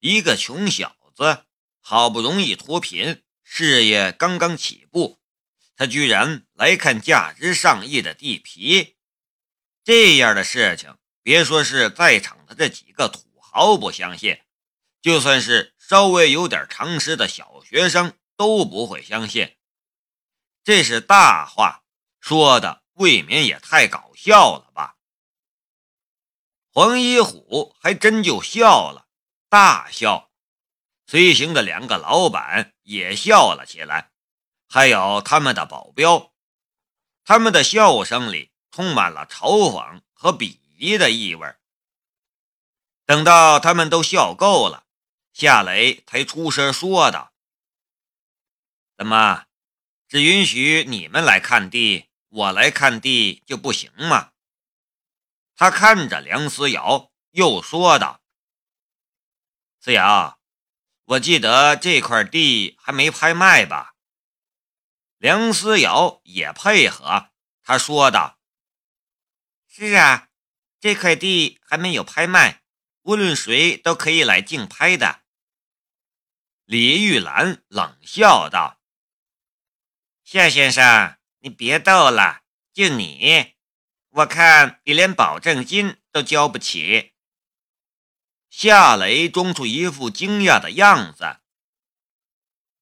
[0.00, 1.44] 一个穷小子，
[1.80, 5.18] 好不容易脱贫，事业刚刚起步，
[5.74, 8.96] 他居然来看价值上亿的地皮。
[9.82, 14.40] 这样的事情，别说是在场的这几个土豪不相信，
[15.00, 19.56] 就算是稍微有点常识的小学生都不会相信。
[20.62, 21.82] 这是大话，
[22.20, 24.96] 说的未免也太搞笑了吧？
[26.70, 29.07] 黄一虎还真就笑了。
[29.50, 30.30] 大笑，
[31.06, 34.12] 随行的两个老板也笑了起来，
[34.68, 36.34] 还有他们的保镖，
[37.24, 41.56] 他们的笑声里充满了嘲讽和鄙夷的意味。
[43.06, 44.84] 等到他们都笑够了，
[45.32, 47.32] 夏雷才出声说道
[48.98, 49.46] ：“怎么，
[50.08, 54.32] 只允许你们来看地，我来看地就不行吗？”
[55.56, 58.17] 他看着梁思瑶，又说道。
[59.88, 60.38] 思瑶，
[61.04, 63.94] 我记得这块地还没拍卖吧？
[65.16, 67.30] 梁思瑶也配合，
[67.62, 68.38] 他说道
[69.66, 70.28] ：“是啊，
[70.78, 72.60] 这块地还没有拍卖，
[73.00, 75.22] 无论谁都可以来竞拍的。”
[76.66, 78.82] 李玉兰冷笑道
[80.22, 82.42] ：“夏先生，你别逗了，
[82.74, 83.54] 就你，
[84.10, 87.14] 我看你连保证金都交不起。”
[88.60, 91.38] 夏雷装出一副惊讶的样子。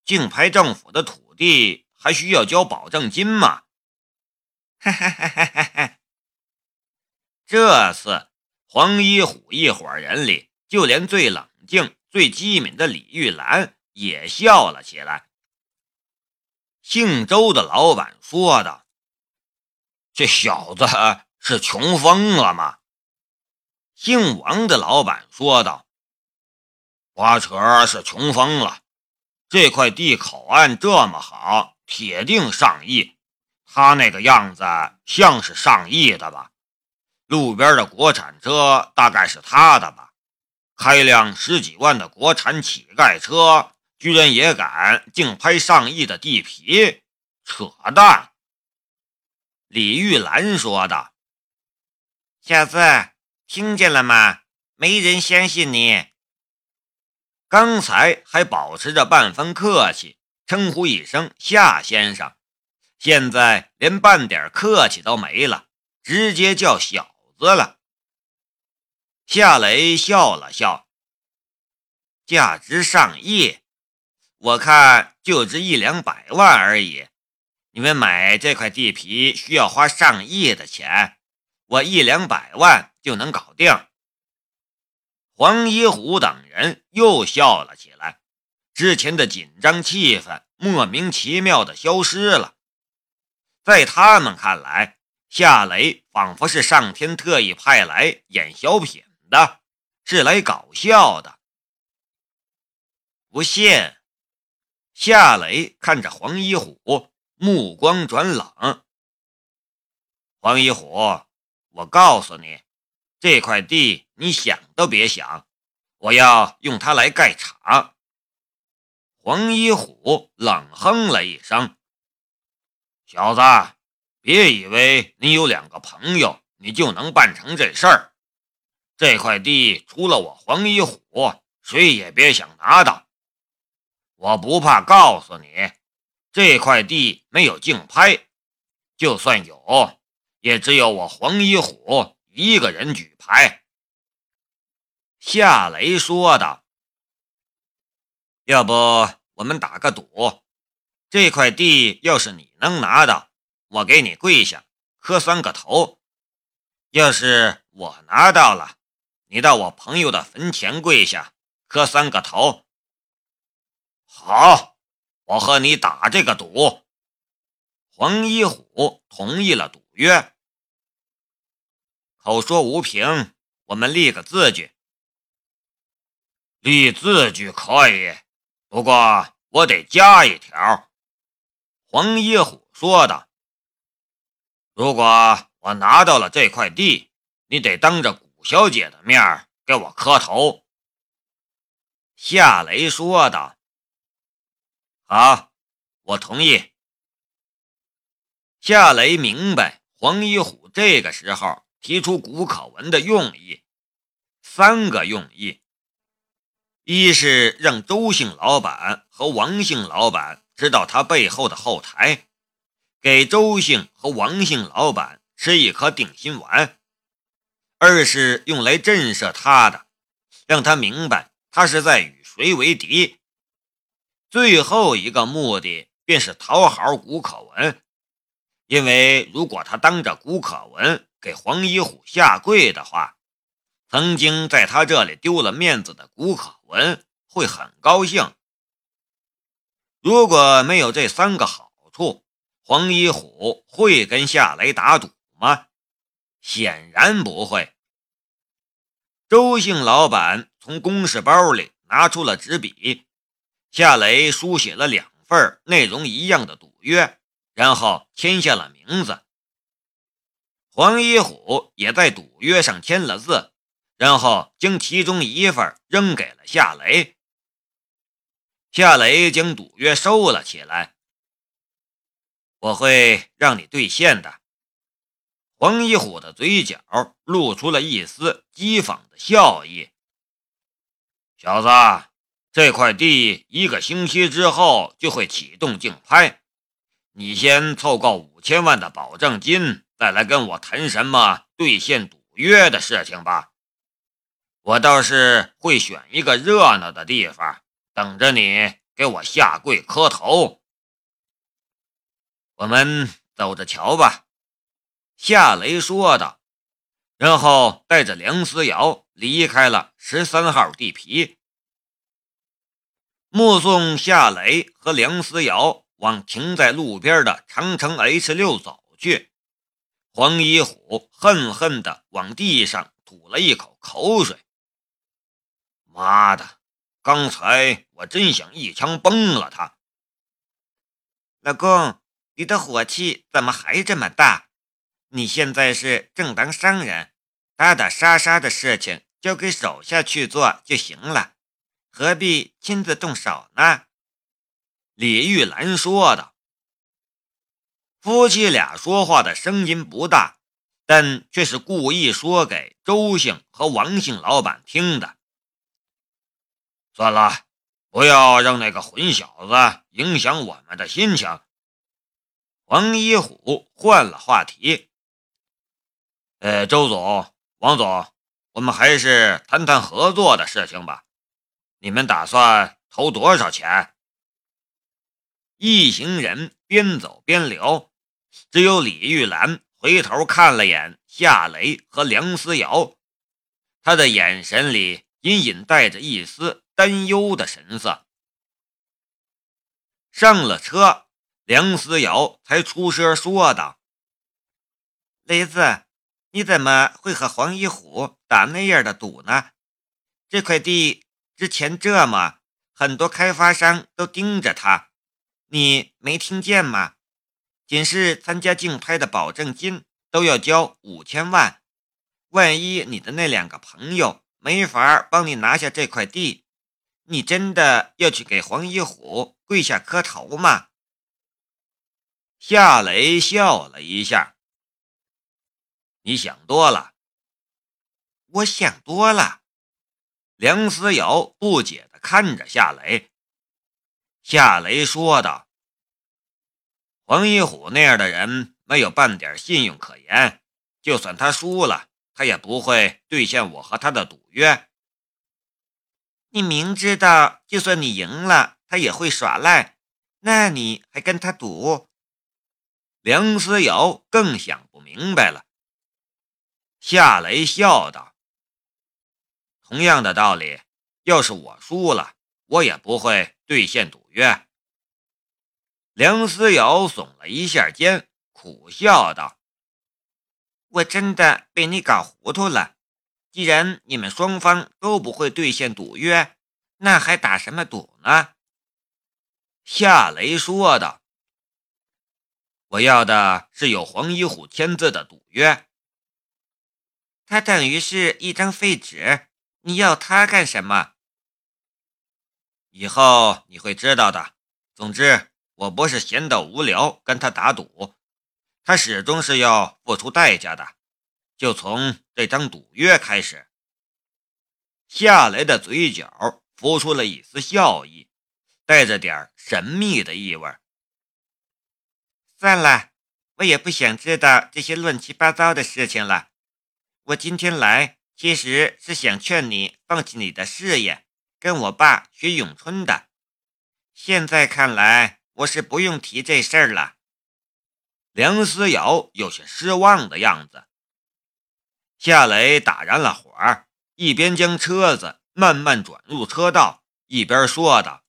[0.06, 3.64] 竞拍政府的土地还需要交保证金吗？
[4.78, 5.98] 哈哈哈哈哈！
[7.44, 8.30] 这次
[8.66, 15.28] 黄一虎一伙人里，就连最冷静、最机敏的李玉兰也笑了起来。
[16.80, 18.86] 姓周的老板说道
[20.14, 20.86] ：“这小子
[21.38, 22.78] 是穷疯了吗？”
[23.96, 25.86] 姓王的老板说道
[27.14, 28.82] ：“花车是穷疯了，
[29.48, 33.16] 这块地口岸这么好，铁定上亿。
[33.64, 34.64] 他那个样子
[35.06, 36.50] 像是上亿的吧？
[37.24, 40.12] 路边的国产车大概是他的吧？
[40.76, 47.02] 开辆十几万的国产乞丐车，居然也敢竞拍上亿的地皮？
[47.44, 48.32] 扯淡！”
[49.68, 51.14] 李玉兰说道
[52.44, 52.76] ：“小子。”
[53.46, 54.40] 听见了吗？
[54.74, 56.08] 没人相信你。
[57.48, 62.34] 刚才还保持着半分客气，称呼一声夏先生，
[62.98, 65.68] 现在连半点客气都没了，
[66.02, 67.78] 直接叫小子了。
[69.26, 70.88] 夏雷笑了笑，
[72.26, 73.60] 价值上亿，
[74.38, 77.06] 我看就值一两百万而已。
[77.70, 81.18] 你们买这块地皮需要花上亿的钱，
[81.66, 82.92] 我一两百万。
[83.06, 83.70] 就能搞定。
[85.36, 88.20] 黄一虎等人又笑了起来，
[88.74, 92.56] 之前的紧张气氛莫名其妙的消失了。
[93.62, 99.60] 在他们看来，夏雷仿佛是上天特意派来演小品的，
[100.04, 101.38] 是来搞笑的。
[103.30, 103.94] 不信？
[104.94, 108.82] 夏雷看着黄一虎，目光转冷。
[110.40, 111.20] 黄一虎，
[111.76, 112.62] 我告诉你。
[113.18, 115.46] 这块地你想都别想，
[115.98, 117.94] 我要用它来盖厂。
[119.18, 121.76] 黄一虎冷哼了一声
[123.06, 123.40] ：“小子，
[124.20, 128.12] 别以为你有两个朋友，你就能办成这事儿。
[128.96, 131.00] 这块地除了我黄一虎，
[131.62, 133.06] 谁也别想拿到。
[134.14, 135.72] 我不怕告诉你，
[136.32, 138.26] 这块地没有竞拍，
[138.96, 139.98] 就算有，
[140.46, 143.64] 也只有我黄一虎。”一个人举牌，
[145.18, 146.64] 夏雷说道
[148.46, 148.72] ：“要不
[149.32, 150.44] 我们打个赌，
[151.10, 153.30] 这块地要是你能拿到，
[153.68, 154.64] 我给你跪下
[154.98, 155.98] 磕三个头；
[156.90, 158.76] 要是我拿到了，
[159.26, 161.32] 你到我朋友的坟前跪下
[161.66, 162.64] 磕三个头。”
[164.06, 164.76] 好，
[165.24, 166.84] 我和你打这个赌。
[167.88, 170.35] 黄一虎同意了赌约。
[172.26, 173.32] 口说无凭，
[173.66, 174.72] 我们立个字据。
[176.58, 178.18] 立字据可以，
[178.66, 180.90] 不过我得加一条。
[181.84, 183.28] 黄一虎说道
[184.74, 187.12] ：“如果我拿到了这块地，
[187.46, 190.66] 你得当着谷小姐的面给我磕头。”
[192.16, 193.56] 夏雷说道
[195.06, 195.52] ：“好，
[196.02, 196.72] 我同意。”
[198.60, 201.64] 夏雷明白黄一虎这个时候。
[201.86, 203.62] 提出古可文的用意，
[204.42, 205.60] 三个用意。
[206.82, 212.26] 一是让周姓老板和王姓老板知道他背后的后台，
[213.00, 216.76] 给周姓和王姓老板吃一颗定心丸；
[217.78, 219.86] 二是用来震慑他的，
[220.48, 223.20] 让他明白他是在与谁为敌。
[224.28, 227.80] 最后一个目的便是讨好谷可文，
[228.66, 233.16] 因为如果他当着谷可文给黄一虎下跪的话，
[233.88, 236.56] 曾经在他这里丢了面子的谷可。
[236.66, 238.34] 文会很高兴。
[240.00, 242.24] 如果没有这三个好处，
[242.62, 245.68] 黄一虎会跟夏雷打赌吗？
[246.40, 247.72] 显然不会。
[249.28, 253.06] 周姓老板从公事包里拿出了纸笔，
[253.70, 257.18] 夏雷书写了两份内容一样的赌约，
[257.54, 259.22] 然后签下了名字。
[260.76, 263.54] 黄一虎也在赌约上签了字。
[263.96, 267.16] 然后将其中一份扔给了夏雷，
[268.70, 270.94] 夏雷将赌约收了起来。
[272.58, 274.42] 我会让你兑现的。
[275.56, 276.84] 黄一虎的嘴角
[277.24, 279.88] 露出了一丝讥讽的笑意。
[281.38, 282.08] 小子，
[282.52, 286.42] 这块地一个星期之后就会启动竞拍，
[287.12, 293.52] 你先凑够五千万的保证金，再来跟我谈什么兑现赌约的事情吧。
[294.62, 297.62] 我倒是会选一个热闹的地方，
[297.94, 300.60] 等着你给我下跪磕头。
[302.56, 304.24] 我们走着瞧吧。”
[305.16, 306.40] 夏雷说道，
[307.16, 311.38] 然后带着梁思瑶离开了十三号地皮。
[313.30, 319.30] 目送夏雷和梁思瑶往停在路边的长城 H 六走去，
[320.16, 324.46] 黄一虎恨恨地往地上吐了一口口水。
[325.84, 326.58] 妈的！
[327.02, 329.76] 刚才我真想一枪崩了他。
[331.40, 332.00] 老公，
[332.36, 334.48] 你的火气怎么还这么大？
[335.08, 337.12] 你现在是正当商人，
[337.54, 341.34] 打打杀杀的事情交给手下去做就行了，
[341.90, 343.82] 何必亲自动手呢？
[344.94, 346.35] 李玉兰说道。
[348.06, 350.38] 夫妻俩说话的声音不大，
[350.86, 355.16] 但却是故意说给周姓和王姓老板听的。
[356.92, 357.46] 算了，
[357.90, 361.40] 不要让那个混小子影响我们的心情。
[362.66, 364.88] 王一虎换了话题
[366.38, 368.06] ：“呃，周总、王总，
[368.52, 371.02] 我们还是谈谈合作的事情吧。
[371.80, 373.96] 你们打算投多少钱？”
[375.58, 377.90] 一行人边走边聊，
[378.50, 382.96] 只有李玉兰回头看了眼夏雷和梁思瑶，
[383.82, 386.62] 他的眼神里隐隐带着一丝。
[386.76, 388.06] 担忧的神色。
[390.12, 391.06] 上了车，
[391.44, 393.80] 梁思瑶才出声说道
[395.24, 395.86] ：“雷子，
[396.32, 399.52] 你怎么会和黄一虎打那样的赌呢？
[400.28, 402.40] 这块地之前这么，
[402.74, 404.90] 很多开发商都盯着他，
[405.46, 406.95] 你没听见吗？
[407.66, 411.60] 仅是参加竞拍的保证金都要交五千万，
[412.28, 416.44] 万一你的那两个朋友没法帮你拿下这块地。”
[417.08, 420.70] 你真的要去给黄一虎跪下磕头吗？
[422.40, 424.34] 夏雷笑了一下。
[426.02, 426.94] 你想多了。
[428.26, 429.42] 我想多了。
[430.34, 433.12] 梁思瑶不解地看着夏雷。
[434.24, 435.45] 夏雷说道
[437.08, 440.42] ：“黄一虎那样的人没有半点信用可言，
[440.82, 444.68] 就算他输了，他也不会兑现我和他的赌约。”
[446.30, 449.78] 你明知道，就算你赢了，他也会耍赖，
[450.18, 451.88] 那你还跟他赌？
[453.02, 455.46] 梁思瑶更想不明白了。
[456.80, 458.16] 夏雷笑道
[459.62, 460.60] ：“同样的道理，
[461.04, 464.42] 要是我输了，我也不会兑现赌约。”
[465.96, 469.38] 梁思瑶耸了一下肩，苦笑道
[470.68, 472.76] ：“我真的被你搞糊涂了。”
[473.32, 476.36] 既然你们双方都不会兑现赌约，
[476.76, 478.34] 那还打什么赌呢？
[479.64, 481.00] 夏雷说道
[482.68, 485.66] ：“我要的是有黄一虎签字的赌约，
[487.24, 489.28] 它等于是一张废纸。
[489.62, 490.92] 你要它干什么？
[492.68, 494.34] 以后你会知道的。
[494.74, 497.94] 总之，我不是闲得无聊跟他打赌，
[498.64, 500.76] 他始终是要付出代价的。”
[501.36, 503.50] 就从这张赌约开始，
[504.88, 508.08] 夏雷的嘴角浮出了一丝笑意，
[508.64, 510.56] 带着点神秘的意味。
[512.38, 512.92] 算了，
[513.34, 516.30] 我也不想知道这些乱七八糟的事情了。
[517.04, 521.04] 我今天来，其实是想劝你放弃你的事业，
[521.38, 523.08] 跟我爸学咏春的。
[523.92, 526.96] 现在看来，我是不用提这事儿了。
[528.12, 530.66] 梁思瑶有些失望的样子。
[531.98, 533.34] 夏雷打燃了火，
[533.96, 538.04] 一边将车子慢慢转入车道，一边说道：“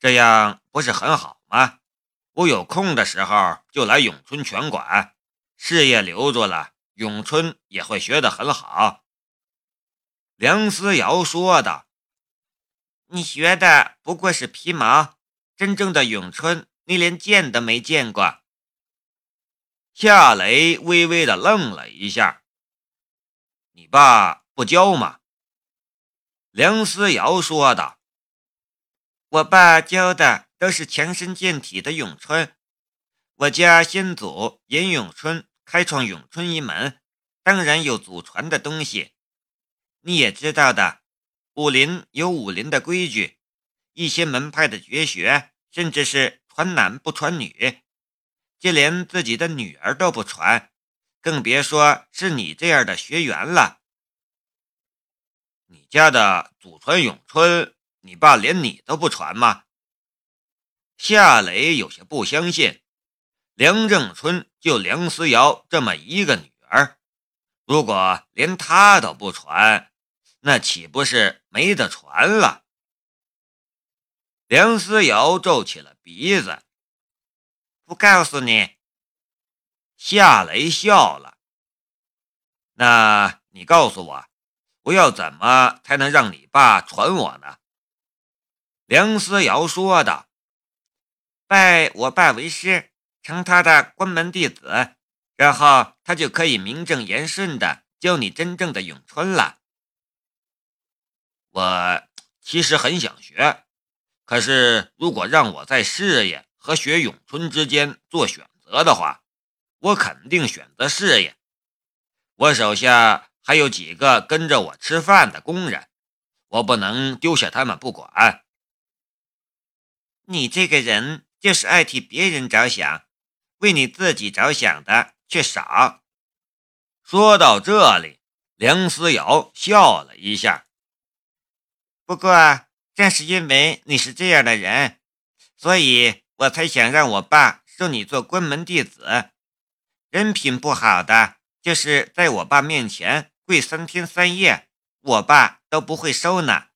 [0.00, 1.78] 这样不是很好吗？
[2.32, 5.14] 我有空的时候就来咏春拳馆，
[5.56, 9.04] 事业留住了，咏春也会学得很好。”
[10.34, 11.86] 梁思瑶说道
[13.06, 15.13] ：“你学的不过是皮毛，
[15.56, 18.42] 真正的咏春。”你连见都没见过。
[19.94, 22.42] 夏雷微微的愣了一下。
[23.72, 25.20] 你爸不教吗？
[26.50, 27.98] 梁思瑶说道。
[29.30, 32.54] 我爸教的都是强身健体的咏春。
[33.36, 37.00] 我家先祖严咏春开创咏春一门，
[37.42, 39.14] 当然有祖传的东西。
[40.02, 41.00] 你也知道的，
[41.54, 43.38] 武林有武林的规矩，
[43.94, 46.42] 一些门派的绝学，甚至是。
[46.56, 47.82] 传男不传女，
[48.60, 50.70] 就连自己的女儿都不传，
[51.20, 53.80] 更别说是你这样的学员了。
[55.66, 59.64] 你家的祖传咏春，你爸连你都不传吗？
[60.96, 62.80] 夏雷有些不相信。
[63.54, 67.00] 梁正春就梁思瑶这么一个女儿，
[67.66, 69.90] 如果连他都不传，
[70.38, 72.63] 那岂不是没得传了？
[74.54, 76.62] 梁思瑶皱起了鼻子，
[77.84, 78.76] 不告诉你。
[79.96, 81.38] 夏雷笑了。
[82.74, 84.26] 那你告诉我，
[84.82, 87.58] 我要怎么才能让你爸传我呢？
[88.84, 90.28] 梁思瑶说道
[91.48, 92.92] ：“拜我爸为师，
[93.22, 94.94] 成他的关门弟子，
[95.34, 99.58] 然后他就可以名正言顺的教你真正的咏春了。”
[101.50, 102.08] 我
[102.40, 103.63] 其实很想学。
[104.26, 109.22] 可是，如果让我在事业和学咏春之间做选择的话，
[109.80, 111.36] 我肯定选择事业。
[112.36, 115.88] 我手下还有几个跟着我吃饭的工人，
[116.48, 118.44] 我不能丢下他们不管。
[120.24, 123.04] 你这个人就是爱替别人着想，
[123.58, 126.02] 为你自己着想的却少。
[127.02, 128.20] 说到这里，
[128.56, 130.66] 梁思瑶笑了一下。
[132.06, 132.64] 不过。
[132.94, 135.00] 正是因为你是这样的人，
[135.56, 139.30] 所以我才想让我爸收你做关门弟子。
[140.10, 144.68] 人品不好的，就是在我爸面前跪三天三夜，
[145.00, 146.68] 我爸都不会收呢。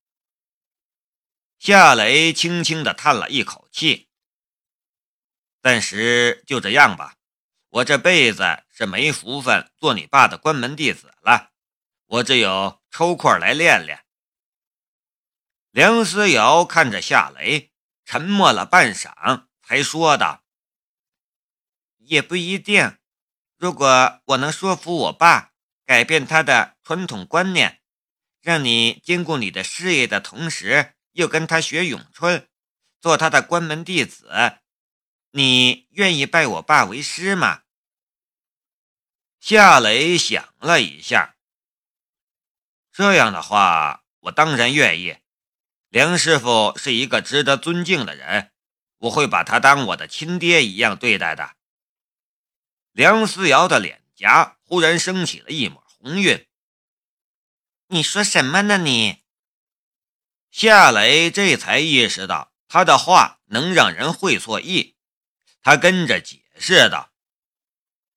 [1.56, 4.08] 夏雷轻轻地叹了一口气，
[5.62, 7.14] 暂时就这样吧。
[7.68, 11.52] 我这辈子是没福分做你爸的关门弟子了，
[12.06, 14.04] 我只有抽空来练练。
[15.78, 17.70] 梁思瑶看着夏雷，
[18.04, 20.42] 沉默了半晌，才说道
[22.02, 22.98] ：“也不一定。
[23.56, 25.52] 如果我能说服我爸
[25.86, 27.80] 改变他的传统观念，
[28.40, 32.48] 让你兼顾你的事业的同时，又跟他学咏春，
[33.00, 34.58] 做他的关门弟子，
[35.30, 37.62] 你愿意拜我爸为师吗？”
[39.38, 41.36] 夏雷想了一下，
[42.90, 45.18] 这样的话，我当然愿意。
[45.90, 48.52] 梁师傅是一个值得尊敬的人，
[48.98, 51.56] 我会把他当我的亲爹一样对待的。
[52.92, 56.46] 梁思瑶的脸颊忽然升起了一抹红晕。
[57.86, 58.76] 你说什么呢？
[58.76, 59.22] 你
[60.50, 64.94] 夏雷这才意识到他的话能让人会错意，
[65.62, 67.12] 他跟着解释道：“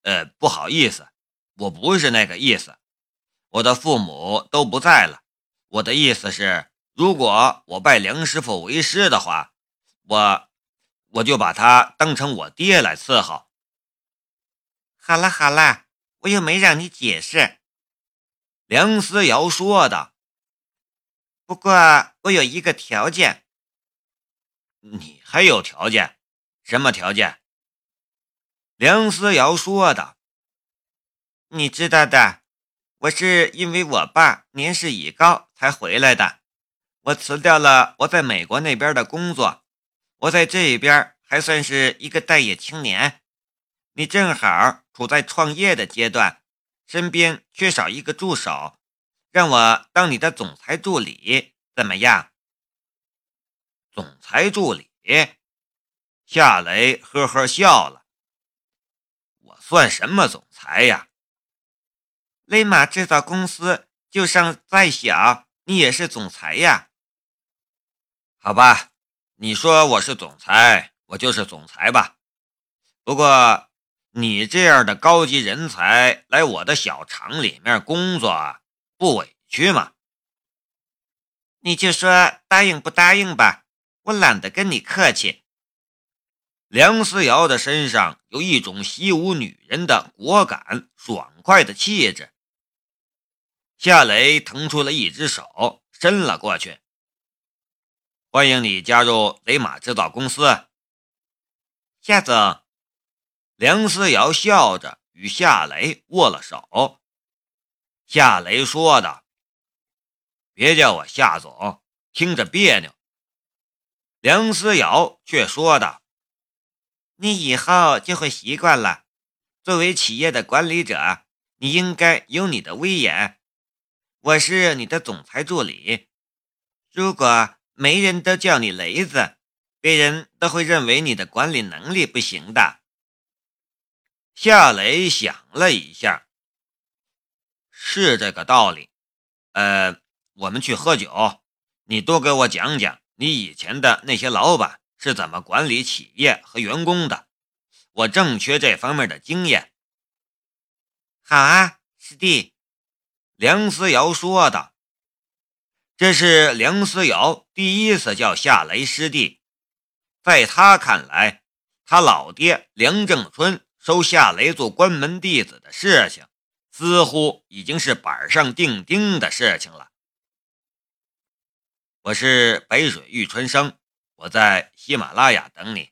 [0.04, 1.08] 呃，不好意思，
[1.54, 2.76] 我不是那个意思。
[3.48, 5.22] 我的父母都不在了，
[5.68, 9.54] 我的意思是。”如果我拜梁师傅为师的话，
[10.02, 10.48] 我
[11.08, 13.48] 我就把他当成我爹来伺候。
[14.96, 15.86] 好了好了，
[16.20, 17.58] 我又没让你解释。”
[18.66, 20.14] 梁思瑶说的。
[21.44, 21.72] 不过
[22.22, 23.44] 我有一个条件。
[24.80, 26.18] 你还有条件？
[26.62, 27.40] 什么条件？
[28.76, 30.16] 梁思瑶说的。
[31.48, 32.42] 你知道的，
[32.98, 36.41] 我是因为我爸年事已高才回来的。
[37.02, 39.64] 我辞掉了我在美国那边的工作，
[40.18, 43.22] 我在这边还算是一个待业青年。
[43.94, 46.42] 你正好处在创业的阶段，
[46.86, 48.78] 身边缺少一个助手，
[49.32, 52.30] 让我当你的总裁助理，怎么样？
[53.90, 54.90] 总裁助理
[56.24, 58.06] 夏雷呵呵笑了。
[59.40, 61.08] 我算什么总裁呀？
[62.44, 66.90] 雷马制造公司就算再小，你也是总裁呀。
[68.44, 68.90] 好吧，
[69.36, 72.16] 你说我是总裁，我就是总裁吧。
[73.04, 73.68] 不过
[74.10, 78.56] 你这样的高级人才来我的小厂里面工作，
[78.98, 79.92] 不委屈吗？
[81.60, 83.64] 你就说答应不答应吧，
[84.02, 85.44] 我懒得跟你客气。
[86.66, 92.32] 梁思瑶的身上有一种习武女人的果敢爽快的气质。
[93.78, 96.80] 夏雷腾出了一只手，伸了过去。
[98.34, 100.66] 欢迎你加入雷马制造公司，
[102.00, 102.62] 夏总。
[103.56, 106.98] 梁思瑶笑着与夏雷握了手。
[108.06, 109.26] 夏雷说道
[110.54, 111.82] ：“别叫我夏总，
[112.14, 112.94] 听着别扭。”
[114.20, 116.00] 梁思瑶却说道
[117.16, 119.04] ：“你以后就会习惯了。
[119.62, 123.38] 作为企业的管理者，你应该有你的威严。
[124.20, 126.08] 我是你的总裁助理，
[126.90, 129.36] 如果……”没人都叫你雷子，
[129.80, 132.80] 别人都会认为你的管理能力不行的。
[134.34, 136.26] 夏雷想了一下，
[137.70, 138.90] 是这个道理。
[139.52, 140.00] 呃，
[140.34, 141.42] 我们去喝酒，
[141.84, 147.28] 你多给我讲讲你以前的那些老板是怎么管理企业和员工的，
[147.92, 149.72] 我正缺这方面的经验。
[151.22, 152.54] 好啊，师弟，
[153.36, 154.71] 梁思瑶说道。
[156.02, 159.40] 这是梁思瑶第一次叫夏雷师弟，
[160.20, 161.44] 在他看来，
[161.84, 166.26] 他老爹梁正春收夏雷做关门弟子的事情，
[166.72, 169.92] 似乎已经是板上钉钉的事情了。
[172.02, 173.78] 我是北水玉春生，
[174.16, 175.91] 我在喜马拉雅等你。